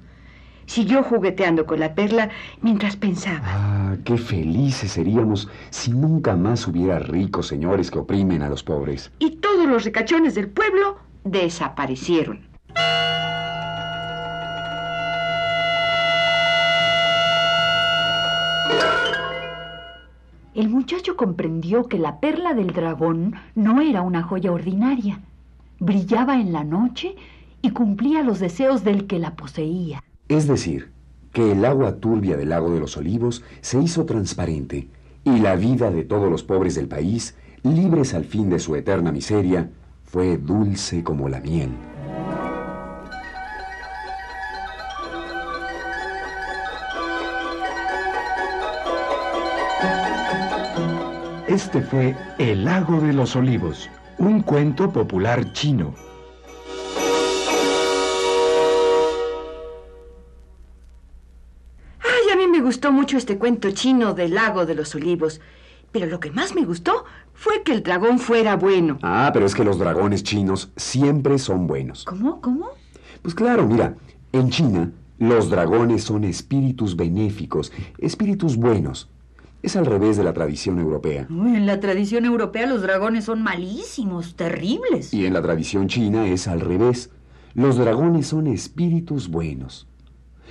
Siguió 0.65 1.03
jugueteando 1.03 1.65
con 1.65 1.79
la 1.79 1.93
perla 1.93 2.29
mientras 2.61 2.95
pensaba. 2.95 3.41
Ah, 3.45 3.95
qué 4.05 4.17
felices 4.17 4.91
seríamos 4.91 5.49
si 5.69 5.91
nunca 5.91 6.35
más 6.35 6.67
hubiera 6.67 6.99
ricos 6.99 7.47
señores 7.47 7.91
que 7.91 7.99
oprimen 7.99 8.41
a 8.41 8.49
los 8.49 8.63
pobres. 8.63 9.11
Y 9.19 9.37
todos 9.37 9.67
los 9.67 9.83
ricachones 9.83 10.35
del 10.35 10.49
pueblo 10.49 10.97
desaparecieron. 11.23 12.47
El 20.55 20.69
muchacho 20.69 21.15
comprendió 21.17 21.87
que 21.87 21.97
la 21.97 22.19
perla 22.19 22.53
del 22.53 22.67
dragón 22.67 23.33
no 23.55 23.81
era 23.81 24.03
una 24.03 24.21
joya 24.21 24.51
ordinaria. 24.51 25.19
Brillaba 25.79 26.39
en 26.39 26.53
la 26.53 26.63
noche 26.63 27.15
y 27.63 27.71
cumplía 27.71 28.21
los 28.21 28.39
deseos 28.39 28.83
del 28.83 29.07
que 29.07 29.17
la 29.17 29.35
poseía. 29.35 30.03
Es 30.29 30.47
decir, 30.47 30.91
que 31.31 31.53
el 31.53 31.65
agua 31.65 31.95
turbia 31.95 32.37
del 32.37 32.49
lago 32.49 32.71
de 32.71 32.79
los 32.79 32.97
olivos 32.97 33.43
se 33.61 33.81
hizo 33.81 34.05
transparente 34.05 34.87
y 35.23 35.39
la 35.39 35.55
vida 35.55 35.89
de 35.89 36.03
todos 36.03 36.29
los 36.29 36.43
pobres 36.43 36.75
del 36.75 36.87
país, 36.87 37.35
libres 37.63 38.13
al 38.13 38.25
fin 38.25 38.49
de 38.49 38.59
su 38.59 38.75
eterna 38.75 39.11
miseria, 39.11 39.71
fue 40.03 40.37
dulce 40.37 41.03
como 41.03 41.29
la 41.29 41.39
miel. 41.39 41.71
Este 51.53 51.83
fue 51.83 52.15
El 52.39 52.65
lago 52.65 52.99
de 52.99 53.13
los 53.13 53.35
olivos, 53.35 53.87
un 54.17 54.41
cuento 54.41 54.91
popular 54.91 55.53
chino. 55.53 55.93
Ay, 61.99 62.33
a 62.33 62.35
mí 62.35 62.47
me 62.47 62.59
gustó 62.59 62.91
mucho 62.91 63.17
este 63.17 63.37
cuento 63.37 63.69
chino 63.69 64.15
del 64.15 64.33
lago 64.33 64.65
de 64.65 64.73
los 64.73 64.95
olivos. 64.95 65.41
Pero 65.91 66.07
lo 66.07 66.19
que 66.19 66.31
más 66.31 66.55
me 66.55 66.65
gustó 66.65 67.05
fue 67.35 67.61
que 67.61 67.73
el 67.73 67.83
dragón 67.83 68.17
fuera 68.17 68.55
bueno. 68.55 68.97
Ah, 69.03 69.29
pero 69.31 69.45
es 69.45 69.53
que 69.53 69.63
los 69.63 69.77
dragones 69.77 70.23
chinos 70.23 70.71
siempre 70.75 71.37
son 71.37 71.67
buenos. 71.67 72.03
¿Cómo? 72.05 72.41
¿Cómo? 72.41 72.69
Pues 73.21 73.35
claro, 73.35 73.67
mira, 73.67 73.95
en 74.31 74.49
China 74.49 74.91
los 75.19 75.51
dragones 75.51 76.03
son 76.03 76.23
espíritus 76.23 76.95
benéficos, 76.95 77.71
espíritus 77.99 78.57
buenos. 78.57 79.12
Es 79.63 79.77
al 79.77 79.85
revés 79.85 80.17
de 80.17 80.25
la 80.25 80.33
tradición 80.33 80.77
europea. 80.77 81.25
Uy, 81.29 81.55
en 81.55 81.65
la 81.65 81.79
tradición 81.79 82.25
europea 82.25 82.67
los 82.67 82.81
dragones 82.81 83.23
son 83.23 83.41
malísimos, 83.41 84.35
terribles. 84.35 85.13
Y 85.13 85.25
en 85.25 85.31
la 85.33 85.41
tradición 85.41 85.87
china 85.87 86.27
es 86.27 86.49
al 86.49 86.59
revés. 86.59 87.11
Los 87.53 87.77
dragones 87.77 88.27
son 88.27 88.47
espíritus 88.47 89.29
buenos. 89.29 89.87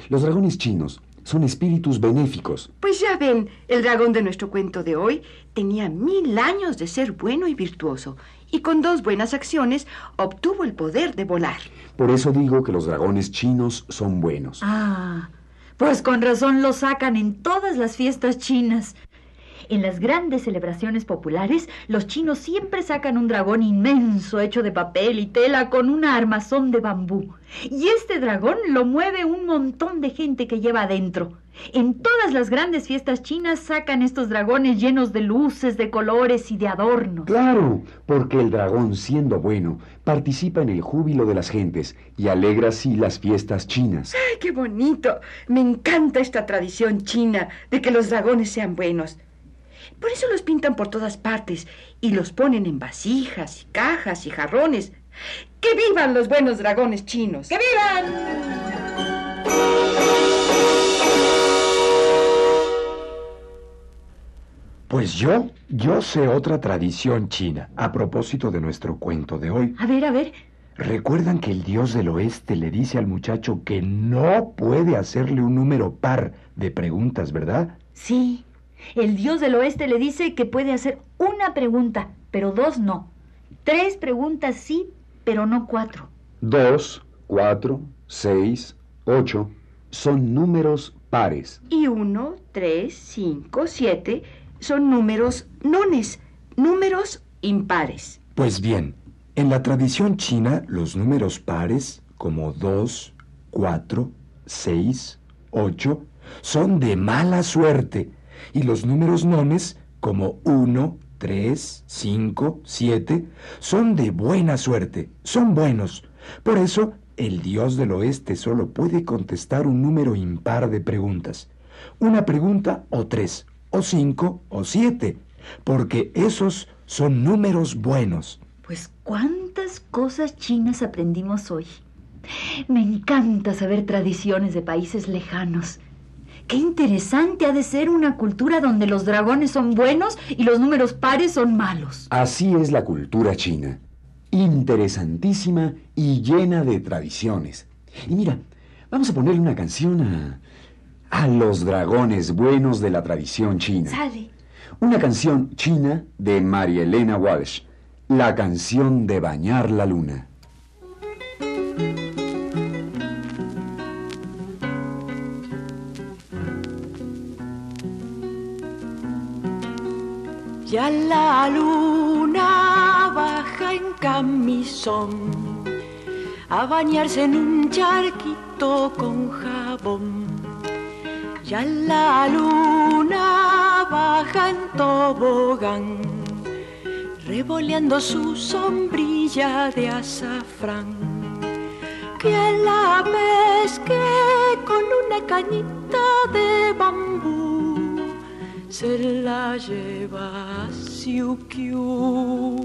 Los 0.09 0.22
dragones 0.22 0.57
chinos 0.57 1.03
son 1.25 1.42
espíritus 1.44 2.01
benéficos. 2.01 2.72
Pues 2.81 3.01
ya 3.01 3.18
ven, 3.18 3.51
el 3.68 3.83
dragón 3.83 4.14
de 4.14 4.22
nuestro 4.22 4.51
cuento 4.51 4.83
de 4.83 4.96
hoy 4.96 5.22
tenía 5.53 5.90
mil 5.90 6.38
años 6.38 6.79
de 6.79 6.87
ser 6.87 7.12
bueno 7.12 7.46
y 7.46 7.55
virtuoso, 7.55 8.16
y 8.51 8.61
con 8.61 8.81
dos 8.81 9.03
buenas 9.03 9.35
acciones 9.35 9.87
obtuvo 10.16 10.64
el 10.64 10.72
poder 10.72 11.14
de 11.14 11.25
volar. 11.25 11.61
Por 11.96 12.11
eso 12.11 12.33
digo 12.33 12.62
que 12.62 12.72
los 12.72 12.87
dragones 12.87 13.31
chinos 13.31 13.85
son 13.90 14.20
buenos. 14.20 14.61
Ah, 14.62 15.29
pues 15.83 16.01
con 16.01 16.23
razón 16.23 16.62
lo 16.62 16.73
sacan 16.73 17.16
en 17.16 17.42
todas 17.42 17.77
las 17.77 17.97
fiestas 17.97 18.38
chinas. 18.38 18.95
En 19.68 19.83
las 19.83 19.99
grandes 19.99 20.42
celebraciones 20.42 21.05
populares, 21.05 21.68
los 21.88 22.07
chinos 22.07 22.38
siempre 22.38 22.85
sacan 22.85 23.18
un 23.18 23.27
dragón 23.27 23.64
inmenso 23.64 24.38
hecho 24.38 24.62
de 24.62 24.71
papel 24.71 25.18
y 25.18 25.27
tela 25.27 25.71
con 25.71 25.90
una 25.90 26.14
armazón 26.14 26.71
de 26.71 26.79
bambú. 26.79 27.35
Y 27.64 27.88
este 27.88 28.21
dragón 28.21 28.59
lo 28.68 28.85
mueve 28.85 29.25
un 29.25 29.45
montón 29.45 30.01
de 30.01 30.11
gente 30.11 30.47
que 30.47 30.61
lleva 30.61 30.83
adentro. 30.83 31.41
En 31.73 31.95
todas 31.95 32.33
las 32.33 32.51
grandes 32.51 32.87
fiestas 32.87 33.23
chinas 33.23 33.61
sacan 33.61 34.03
estos 34.03 34.29
dragones 34.29 34.81
llenos 34.81 35.12
de 35.12 35.21
luces, 35.21 35.77
de 35.77 35.91
colores 35.91 36.51
y 36.51 36.57
de 36.57 36.69
adornos. 36.69 37.27
Claro, 37.27 37.83
porque 38.07 38.41
el 38.41 38.51
dragón, 38.51 38.97
siendo 38.97 39.38
bueno, 39.38 39.79
participa 40.05 40.62
en 40.62 40.71
el 40.71 40.81
júbilo 40.81 41.27
de 41.27 41.35
las 41.35 41.51
gentes 41.51 41.97
y 42.17 42.29
alegra 42.29 42.69
así 42.69 42.97
las 42.97 43.19
fiestas 43.19 43.67
chinas. 43.67 44.15
¡Ay, 44.15 44.38
qué 44.41 44.51
bonito! 44.51 45.21
Me 45.49 45.61
encanta 45.61 46.21
esta 46.21 46.47
tradición 46.47 47.03
china 47.03 47.49
de 47.71 47.81
que 47.81 47.91
los 47.91 48.11
dragones 48.11 48.51
sean 48.51 48.75
buenos. 48.75 49.19
Por 50.01 50.11
eso 50.11 50.27
los 50.31 50.43
pintan 50.43 50.75
por 50.75 50.88
todas 50.88 51.17
partes 51.17 51.67
y 52.01 52.11
los 52.11 52.33
ponen 52.33 52.67
en 52.67 52.79
vasijas 52.79 53.62
y 53.62 53.65
cajas 53.67 54.27
y 54.27 54.31
jarrones. 54.31 54.93
¡Que 55.61 55.75
vivan 55.75 56.15
los 56.15 56.29
buenos 56.29 56.59
dragones 56.59 57.05
chinos! 57.05 57.49
¡Que 57.49 57.59
vivan! 57.59 58.12
Pues 64.92 65.14
yo, 65.14 65.48
yo 65.70 66.02
sé 66.02 66.28
otra 66.28 66.61
tradición 66.61 67.31
china, 67.31 67.70
a 67.76 67.90
propósito 67.92 68.50
de 68.50 68.61
nuestro 68.61 68.98
cuento 68.98 69.38
de 69.38 69.50
hoy. 69.50 69.74
A 69.78 69.87
ver, 69.87 70.05
a 70.05 70.11
ver. 70.11 70.33
¿Recuerdan 70.76 71.38
que 71.38 71.50
el 71.50 71.62
dios 71.62 71.94
del 71.94 72.11
oeste 72.11 72.57
le 72.57 72.70
dice 72.70 72.98
al 72.98 73.07
muchacho 73.07 73.62
que 73.64 73.81
no 73.81 74.52
puede 74.55 74.98
hacerle 74.98 75.40
un 75.40 75.55
número 75.55 75.94
par 75.94 76.35
de 76.57 76.70
preguntas, 76.70 77.33
verdad? 77.33 77.78
Sí. 77.94 78.44
El 78.94 79.16
dios 79.16 79.40
del 79.40 79.55
oeste 79.55 79.88
le 79.88 79.96
dice 79.96 80.35
que 80.35 80.44
puede 80.44 80.74
hacer 80.74 80.98
una 81.16 81.55
pregunta, 81.55 82.11
pero 82.31 82.52
dos 82.52 82.78
no. 82.78 83.09
Tres 83.64 83.96
preguntas 83.96 84.57
sí, 84.57 84.90
pero 85.24 85.46
no 85.46 85.68
cuatro. 85.68 86.11
Dos, 86.42 87.02
cuatro, 87.26 87.81
seis, 88.09 88.76
ocho 89.07 89.48
son 89.88 90.35
números 90.35 90.94
pares. 91.09 91.62
Y 91.70 91.87
uno, 91.87 92.37
tres, 92.52 92.94
cinco, 92.94 93.66
siete 93.66 94.22
son 94.62 94.90
números 94.90 95.46
nones, 95.62 96.20
números 96.57 97.22
impares. 97.40 98.20
Pues 98.35 98.61
bien, 98.61 98.94
en 99.35 99.51
la 99.51 99.62
tradición 99.62 100.16
china 100.16 100.62
los 100.68 100.96
números 100.96 101.40
pares, 101.40 102.03
como 102.16 102.53
dos, 102.53 103.14
cuatro, 103.51 104.11
seis, 104.46 105.18
ocho, 105.51 106.05
son 106.40 106.81
de 106.81 106.96
mala 106.96 107.42
suerte 107.42 108.11
y 108.53 108.62
los 108.62 108.87
números 108.87 109.25
nones, 109.25 109.79
como 110.01 110.40
1, 110.44 110.98
3, 111.18 111.85
5, 111.87 112.61
7, 112.64 113.29
son 113.59 113.96
de 113.96 114.11
buena 114.11 114.57
suerte, 114.57 115.11
son 115.22 115.55
buenos. 115.55 116.05
Por 116.42 116.59
eso, 116.59 116.94
el 117.16 117.42
dios 117.42 117.77
del 117.77 117.92
oeste 117.92 118.37
solo 118.37 118.70
puede 118.70 119.05
contestar 119.05 119.66
un 119.66 119.83
número 119.83 120.16
impar 120.16 120.70
de 120.70 120.81
preguntas. 120.81 121.51
Una 121.98 122.25
pregunta 122.25 122.85
o 122.90 123.07
tres, 123.07 123.46
o 123.73 123.83
cinco, 123.83 124.43
o 124.49 124.65
siete, 124.65 125.17
porque 125.65 126.13
esos 126.15 126.69
son 126.87 127.25
números 127.25 127.75
buenos. 127.75 128.41
Pues 128.65 128.91
cuántas 129.03 129.81
cosas 129.81 130.37
chinas 130.37 130.83
aprendimos 130.83 131.51
hoy. 131.51 131.67
Me 132.69 132.81
encanta 132.81 133.53
saber 133.55 133.85
tradiciones 133.85 134.55
de 134.55 134.63
países 134.63 135.09
lejanos. 135.09 135.81
Qué 136.47 136.57
interesante 136.57 137.47
ha 137.47 137.53
de 137.53 137.63
ser 137.63 137.89
una 137.89 138.17
cultura 138.17 138.61
donde 138.61 138.87
los 138.87 139.05
dragones 139.05 139.51
son 139.51 139.75
buenos 139.75 140.19
y 140.29 140.45
los 140.45 140.61
números 140.61 140.93
pares 140.93 141.33
son 141.33 141.57
malos. 141.57 142.07
Así 142.11 142.55
es 142.55 142.71
la 142.71 142.85
cultura 142.85 143.35
china. 143.35 143.81
Interesantísima 144.31 145.75
y 145.97 146.23
llena 146.23 146.63
de 146.63 146.81
tradiciones. 146.81 147.67
Y 148.09 148.15
mira, 148.15 148.39
Vamos 148.93 149.09
a 149.09 149.15
ponerle 149.15 149.41
una 149.41 149.55
canción 149.55 150.03
a, 150.03 150.39
a 151.12 151.29
los 151.29 151.66
dragones 151.66 152.35
buenos 152.35 152.81
de 152.81 152.88
la 152.88 153.03
tradición 153.03 153.59
china. 153.59 153.90
Sale. 153.90 154.31
Una 154.81 154.98
canción 154.98 155.55
china 155.57 156.05
de 156.16 156.40
María 156.40 156.85
Elena 156.85 157.18
Walsh. 157.18 157.61
La 158.09 158.35
canción 158.35 159.07
de 159.07 159.20
bañar 159.20 159.70
la 159.70 159.85
luna. 159.85 160.27
Ya 170.66 170.88
la 170.88 171.51
luna 171.51 173.12
baja 173.14 173.75
en 173.75 173.92
camisón 174.01 175.11
a 176.48 176.64
bañarse 176.64 177.25
en 177.25 177.37
un 177.37 177.70
charquito 177.70 178.90
con 178.96 179.31
jabón. 179.31 180.32
Ya 181.53 181.67
la 181.67 182.29
luna 182.29 183.87
baja 183.91 184.49
en 184.49 184.61
tobogán, 184.75 186.01
revoleando 187.27 188.01
su 188.01 188.35
sombrilla 188.35 189.71
de 189.71 189.91
azafrán. 189.91 190.97
Que 192.19 192.38
la 192.65 193.05
pesque 193.05 194.01
con 194.65 194.83
una 195.03 195.21
cañita 195.27 196.07
de 196.33 196.73
bambú 196.73 198.01
se 198.71 199.21
la 199.23 199.59
lleva 199.59 200.71
Siukiu. 200.71 202.57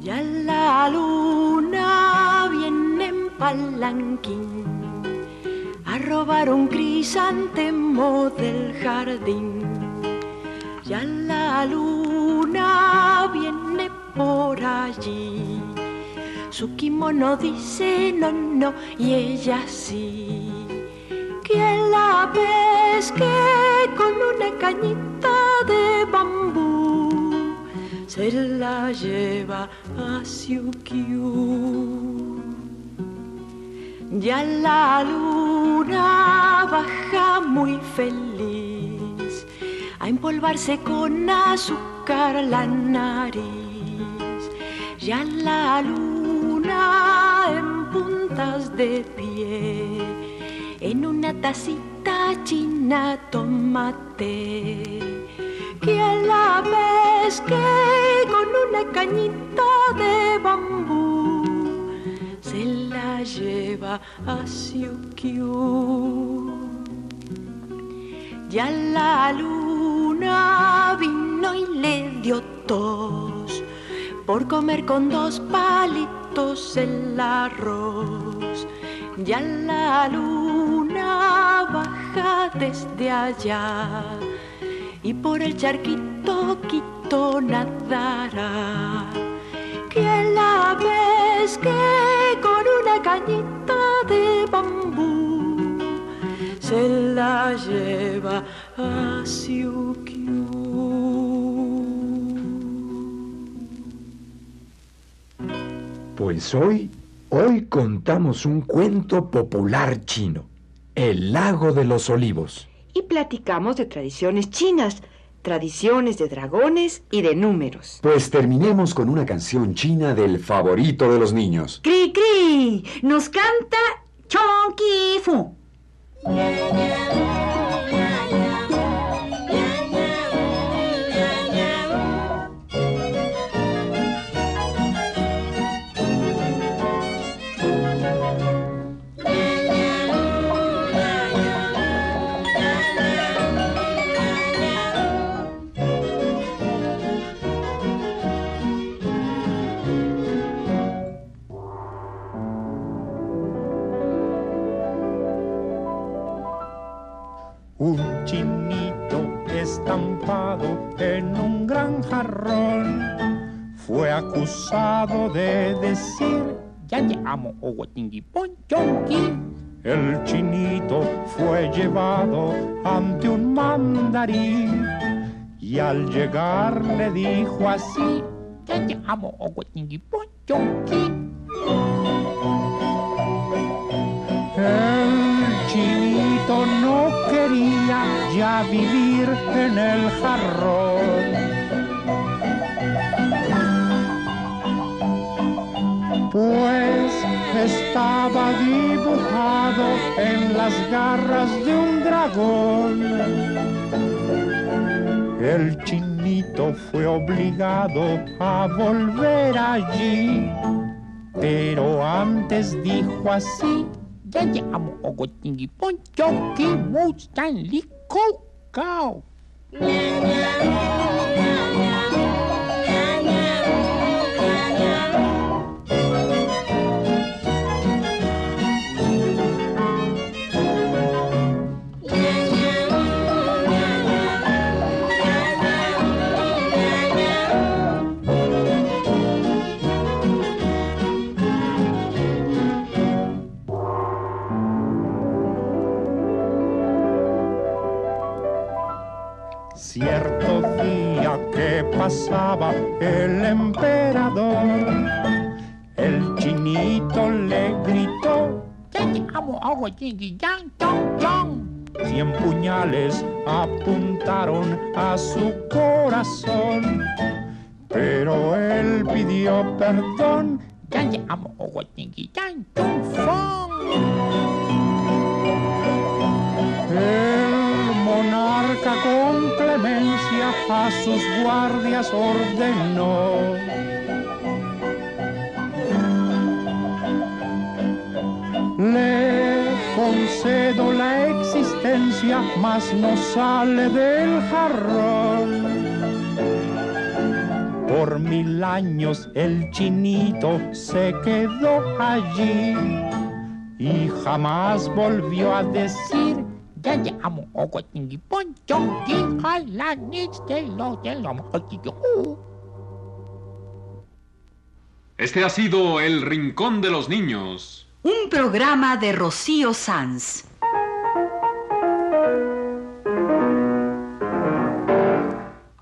Ya 0.00 0.22
la 0.22 0.88
luna 0.88 2.48
viene 2.50 3.08
en 3.08 3.28
palanquín 3.38 4.61
a 5.92 5.98
robar 5.98 6.48
un 6.48 6.68
crisantemo 6.68 8.30
del 8.30 8.72
jardín. 8.82 9.60
Ya 10.84 11.04
la 11.04 11.66
luna 11.66 13.30
viene 13.30 13.90
por 14.16 14.58
allí. 14.64 15.60
Su 16.48 16.74
kimono 16.76 17.36
dice 17.36 18.14
no, 18.16 18.32
no, 18.32 18.72
y 18.98 19.12
ella 19.12 19.60
sí. 19.66 20.50
Que 21.44 21.76
la 21.90 22.32
pesque 22.32 23.34
con 23.94 24.14
una 24.32 24.50
cañita 24.58 25.36
de 25.66 26.06
bambú 26.10 27.54
se 28.06 28.32
la 28.32 28.92
lleva 28.92 29.68
a 29.98 30.24
Siukiu. 30.24 31.82
Ya 34.20 34.44
la 34.44 35.02
luna 35.02 36.68
baja 36.70 37.40
muy 37.40 37.78
feliz 37.96 39.46
a 39.98 40.06
empolvarse 40.06 40.78
con 40.80 41.30
azúcar 41.30 42.44
la 42.44 42.66
nariz. 42.66 43.42
Ya 44.98 45.24
la 45.24 45.80
luna 45.80 47.46
en 47.56 47.90
puntas 47.90 48.76
de 48.76 49.02
pie 49.16 50.02
en 50.80 51.06
una 51.06 51.32
tacita 51.40 52.34
china 52.44 53.18
tomate 53.30 54.98
que 55.80 56.22
la 56.26 56.62
pesque 56.62 57.64
con 58.28 58.46
una 58.68 58.92
cañita 58.92 59.70
de 59.96 60.38
bambú 60.38 60.91
lleva 63.24 64.00
a 64.26 64.46
Siukiu. 64.46 65.52
Ya 68.50 68.70
la 68.70 69.32
luna 69.32 70.96
vino 71.00 71.54
y 71.54 71.66
le 71.78 72.10
dio 72.20 72.42
tos 72.66 73.62
por 74.26 74.46
comer 74.46 74.84
con 74.84 75.08
dos 75.08 75.40
palitos 75.40 76.76
el 76.76 77.18
arroz. 77.18 78.66
Ya 79.24 79.40
la 79.40 80.08
luna 80.08 81.66
baja 81.72 82.50
desde 82.58 83.10
allá 83.10 84.02
y 85.02 85.14
por 85.14 85.42
el 85.42 85.56
charquito 85.56 86.58
quito 86.68 87.40
nadará. 87.40 89.06
Que 89.90 90.32
la 90.34 90.76
pesque 90.78 91.70
con 91.70 92.31
una 92.92 93.02
cañita 93.02 93.74
de 94.06 94.46
bambú 94.50 95.78
se 96.60 96.88
la 97.14 97.54
lleva 97.54 98.44
a 98.76 99.22
Siukiu. 99.24 100.46
Pues 106.16 106.54
hoy, 106.54 106.90
hoy 107.30 107.66
contamos 107.66 108.44
un 108.46 108.60
cuento 108.62 109.30
popular 109.30 110.04
chino, 110.04 110.44
El 110.94 111.32
lago 111.32 111.72
de 111.72 111.84
los 111.84 112.10
olivos. 112.10 112.68
Y 112.94 113.02
platicamos 113.02 113.76
de 113.76 113.86
tradiciones 113.86 114.50
chinas, 114.50 115.02
tradiciones 115.42 116.18
de 116.18 116.28
dragones 116.28 117.02
y 117.10 117.22
de 117.22 117.34
números. 117.34 117.98
Pues 118.02 118.30
terminemos 118.30 118.94
con 118.94 119.08
una 119.08 119.26
canción 119.26 119.74
china 119.74 120.14
del 120.14 120.38
favorito 120.38 121.12
de 121.12 121.18
los 121.18 121.32
niños. 121.32 121.80
Cri 121.82 122.12
Cri, 122.12 122.84
nos 123.02 123.28
canta 123.28 123.78
Chong 124.28 124.74
Ki 124.76 125.20
Fu. 125.22 125.54
Llamo 167.42 168.22
Ponchonqui. 168.22 169.32
El 169.84 170.22
chinito 170.24 171.02
fue 171.26 171.68
llevado 171.74 172.54
ante 172.84 173.28
un 173.28 173.52
mandarín 173.52 174.86
y 175.58 175.78
al 175.78 176.08
llegar 176.10 176.84
le 176.84 177.10
dijo 177.10 177.68
así 177.68 178.22
ya 178.66 178.78
llamo 178.78 179.34
Ponchonqui. 179.98 181.12
El 184.56 185.12
chinito 185.68 186.66
no 186.80 187.08
quería 187.30 188.04
ya 188.36 188.62
vivir 188.70 189.28
en 189.54 189.78
el 189.78 190.10
jarrón. 190.20 191.52
Pues 196.30 197.31
estaba 197.56 198.52
dibujado 198.58 199.84
en 200.18 200.56
las 200.56 200.90
garras 200.90 201.50
de 201.64 201.74
un 201.74 202.02
dragón. 202.02 203.02
El 205.40 205.76
chinito 205.84 206.72
fue 206.90 207.06
obligado 207.06 208.20
a 208.40 208.68
volver 208.78 209.58
allí, 209.58 210.50
pero 211.40 212.04
antes 212.04 212.80
dijo 212.82 213.30
así 213.30 213.86
apuntaron 263.46 264.78
a 264.94 265.16
su 265.16 265.52
corazón, 265.70 267.02
pero 267.88 268.54
él 268.54 269.06
pidió 269.12 269.76
perdón. 269.78 270.60
El 276.90 277.94
monarca 278.04 278.94
con 279.02 279.56
clemencia 279.56 280.52
a 280.68 280.90
sus 281.02 281.22
guardias 281.42 282.12
ordenó. 282.12 283.56
Le 288.78 289.64
concedo 289.96 290.92
la 290.92 291.28
existencia, 291.28 291.71
mas 292.58 292.92
no 292.94 293.16
sale 293.16 293.88
del 293.88 294.40
jarrón. 294.50 295.50
Por 297.88 298.18
mil 298.18 298.64
años 298.64 299.28
el 299.34 299.70
chinito 299.70 300.60
se 300.72 301.14
quedó 301.24 302.00
allí 302.00 302.74
y 303.78 304.10
jamás 304.24 304.88
volvió 304.94 305.54
a 305.54 305.62
decir 305.62 306.36
Este 315.18 315.44
ha 315.44 315.48
sido 315.48 316.00
El 316.00 316.22
Rincón 316.22 316.80
de 316.80 316.90
los 316.90 317.08
Niños. 317.08 317.86
Un 318.02 318.28
programa 318.28 318.96
de 318.96 319.12
Rocío 319.12 319.72
Sanz. 319.72 320.51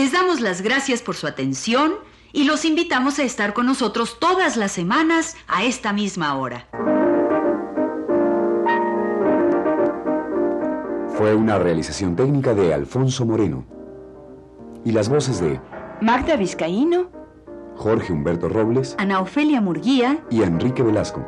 les 0.00 0.12
damos 0.12 0.40
las 0.40 0.62
gracias 0.62 1.02
por 1.02 1.14
su 1.14 1.26
atención 1.26 1.92
y 2.32 2.44
los 2.44 2.64
invitamos 2.64 3.18
a 3.18 3.22
estar 3.22 3.52
con 3.52 3.66
nosotros 3.66 4.18
todas 4.18 4.56
las 4.56 4.72
semanas 4.72 5.36
a 5.46 5.62
esta 5.64 5.92
misma 5.92 6.36
hora. 6.36 6.66
Fue 11.18 11.34
una 11.34 11.58
realización 11.58 12.16
técnica 12.16 12.54
de 12.54 12.72
Alfonso 12.72 13.26
Moreno. 13.26 13.66
Y 14.86 14.92
las 14.92 15.10
voces 15.10 15.38
de 15.38 15.60
Magda 16.00 16.36
Vizcaíno, 16.36 17.10
Jorge 17.76 18.10
Humberto 18.14 18.48
Robles 18.48 18.94
Ana 18.96 19.20
Ofelia 19.20 19.60
Murguía 19.60 20.24
y 20.30 20.44
Enrique 20.44 20.82
Velasco. 20.82 21.26